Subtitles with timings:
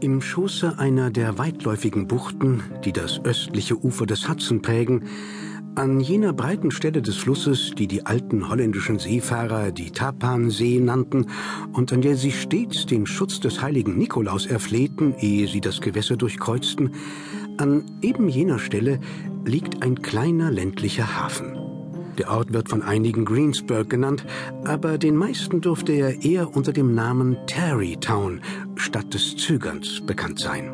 [0.00, 5.08] Im Schoße einer der weitläufigen Buchten, die das östliche Ufer des Hudson prägen,
[5.74, 11.26] an jener breiten Stelle des Flusses, die die alten holländischen Seefahrer die Tapansee nannten
[11.72, 16.16] und an der sie stets den Schutz des heiligen Nikolaus erflehten, ehe sie das Gewässer
[16.16, 16.94] durchkreuzten,
[17.56, 19.00] an eben jener Stelle
[19.44, 21.67] liegt ein kleiner ländlicher Hafen.
[22.18, 24.26] Der Ort wird von einigen Greensburg genannt,
[24.64, 28.40] aber den meisten dürfte er eher unter dem Namen Tarrytown,
[28.74, 30.72] Stadt des Zögerns, bekannt sein.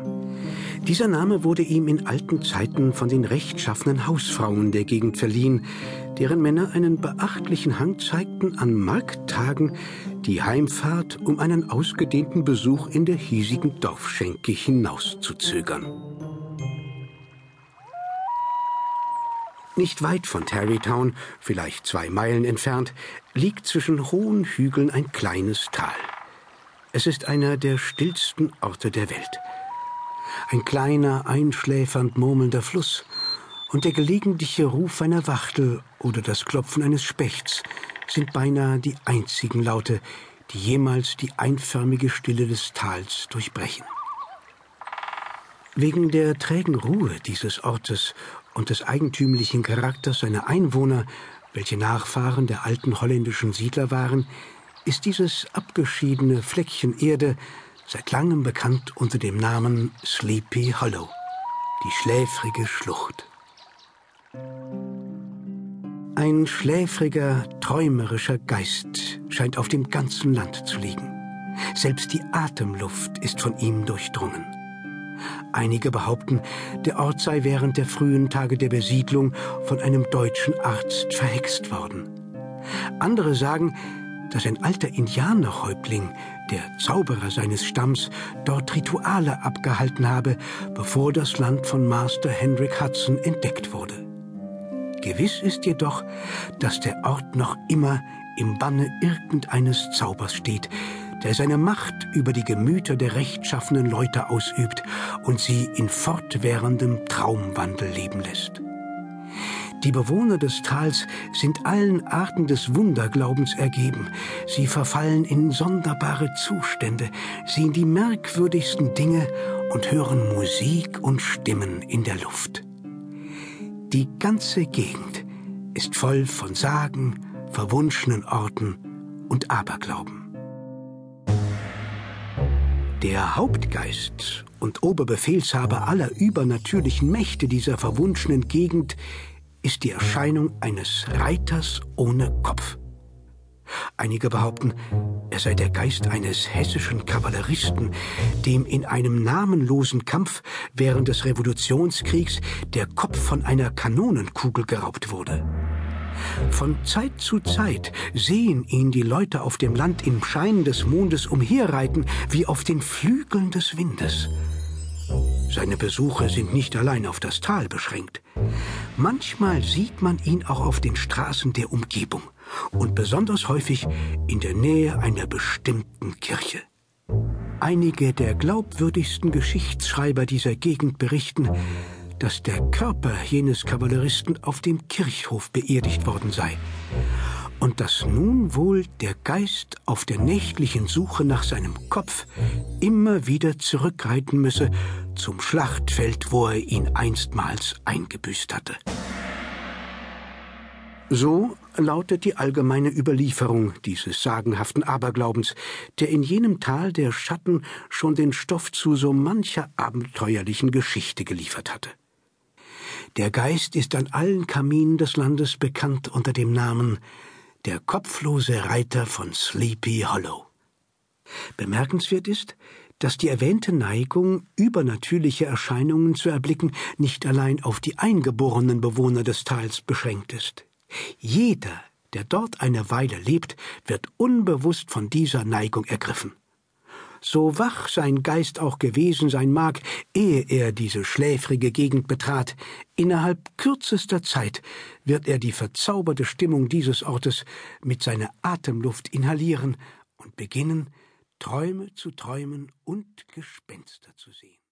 [0.87, 5.65] Dieser Name wurde ihm in alten Zeiten von den rechtschaffenen Hausfrauen der Gegend verliehen,
[6.17, 9.73] deren Männer einen beachtlichen Hang zeigten, an Markttagen
[10.21, 15.85] die Heimfahrt um einen ausgedehnten Besuch in der hiesigen Dorfschenke hinauszuzögern.
[19.77, 22.93] Nicht weit von Tarrytown, vielleicht zwei Meilen entfernt,
[23.33, 25.93] liegt zwischen hohen Hügeln ein kleines Tal.
[26.93, 29.39] Es ist einer der stillsten Orte der Welt.
[30.49, 33.03] Ein kleiner, einschläfernd murmelnder Fluss
[33.71, 37.61] und der gelegentliche Ruf einer Wachtel oder das Klopfen eines Spechts
[38.07, 39.99] sind beinahe die einzigen Laute,
[40.51, 43.85] die jemals die einförmige Stille des Tals durchbrechen.
[45.75, 48.13] Wegen der trägen Ruhe dieses Ortes
[48.55, 51.05] und des eigentümlichen Charakters seiner Einwohner,
[51.53, 54.25] welche Nachfahren der alten holländischen Siedler waren,
[54.85, 57.35] ist dieses abgeschiedene Fleckchen Erde
[57.85, 61.09] seit langem bekannt unter dem Namen Sleepy Hollow,
[61.83, 63.27] die schläfrige Schlucht.
[66.15, 71.11] Ein schläfriger, träumerischer Geist scheint auf dem ganzen Land zu liegen.
[71.75, 74.64] Selbst die Atemluft ist von ihm durchdrungen.
[75.53, 76.41] Einige behaupten,
[76.85, 79.33] der Ort sei während der frühen Tage der Besiedlung
[79.65, 82.09] von einem deutschen Arzt verhext worden.
[82.99, 83.75] Andere sagen,
[84.31, 86.09] dass ein alter Indianerhäuptling,
[86.51, 88.09] der Zauberer seines Stamms,
[88.43, 90.37] dort Rituale abgehalten habe,
[90.73, 94.05] bevor das Land von Master Hendrik Hudson entdeckt wurde.
[95.01, 96.03] Gewiss ist jedoch,
[96.59, 98.01] dass der Ort noch immer
[98.37, 100.69] im Banne irgendeines Zaubers steht,
[101.25, 104.83] der seine Macht über die Gemüter der rechtschaffenen Leute ausübt
[105.23, 108.61] und sie in fortwährendem Traumwandel leben lässt.
[109.83, 114.07] Die Bewohner des Tals sind allen Arten des Wunderglaubens ergeben.
[114.45, 117.09] Sie verfallen in sonderbare Zustände,
[117.47, 119.27] sehen die merkwürdigsten Dinge
[119.73, 122.63] und hören Musik und Stimmen in der Luft.
[123.93, 125.25] Die ganze Gegend
[125.73, 127.19] ist voll von Sagen,
[127.51, 128.77] verwunschenen Orten
[129.27, 130.24] und Aberglauben.
[133.03, 138.95] Der Hauptgeist und Oberbefehlshaber aller übernatürlichen Mächte dieser verwunschenen Gegend
[139.61, 142.77] ist die Erscheinung eines Reiters ohne Kopf.
[143.97, 144.73] Einige behaupten,
[145.29, 147.91] er sei der Geist eines hessischen Kavalleristen,
[148.45, 150.41] dem in einem namenlosen Kampf
[150.73, 152.39] während des Revolutionskriegs
[152.73, 155.43] der Kopf von einer Kanonenkugel geraubt wurde.
[156.51, 161.27] Von Zeit zu Zeit sehen ihn die Leute auf dem Land im Schein des Mondes
[161.27, 164.29] umherreiten wie auf den Flügeln des Windes.
[165.49, 168.21] Seine Besuche sind nicht allein auf das Tal beschränkt.
[168.97, 172.23] Manchmal sieht man ihn auch auf den Straßen der Umgebung
[172.71, 173.87] und besonders häufig
[174.27, 176.61] in der Nähe einer bestimmten Kirche.
[177.59, 181.49] Einige der glaubwürdigsten Geschichtsschreiber dieser Gegend berichten,
[182.19, 186.57] dass der Körper jenes Kavalleristen auf dem Kirchhof beerdigt worden sei
[187.59, 192.25] und dass nun wohl der Geist auf der nächtlichen Suche nach seinem Kopf
[192.79, 194.71] immer wieder zurückreiten müsse
[195.15, 198.75] zum Schlachtfeld, wo er ihn einstmals eingebüßt hatte.
[201.09, 205.53] So lautet die allgemeine Überlieferung dieses sagenhaften Aberglaubens,
[205.99, 211.71] der in jenem Tal der Schatten schon den Stoff zu so mancher abenteuerlichen Geschichte geliefert
[211.73, 211.91] hatte.
[213.17, 216.99] Der Geist ist an allen Kaminen des Landes bekannt unter dem Namen
[217.63, 220.47] der kopflose Reiter von Sleepy Hollow.
[221.55, 222.57] Bemerkenswert ist,
[222.99, 229.45] dass die erwähnte Neigung, übernatürliche Erscheinungen zu erblicken, nicht allein auf die eingeborenen Bewohner des
[229.45, 230.65] Tals beschränkt ist.
[231.17, 236.33] Jeder, der dort eine Weile lebt, wird unbewusst von dieser Neigung ergriffen
[237.25, 239.81] so wach sein Geist auch gewesen sein mag,
[240.13, 242.55] ehe er diese schläfrige Gegend betrat,
[242.95, 244.61] innerhalb kürzester Zeit
[245.05, 247.43] wird er die verzauberte Stimmung dieses Ortes
[247.83, 249.75] mit seiner Atemluft inhalieren
[250.17, 250.91] und beginnen,
[251.39, 254.64] Träume zu träumen und Gespenster zu sehen.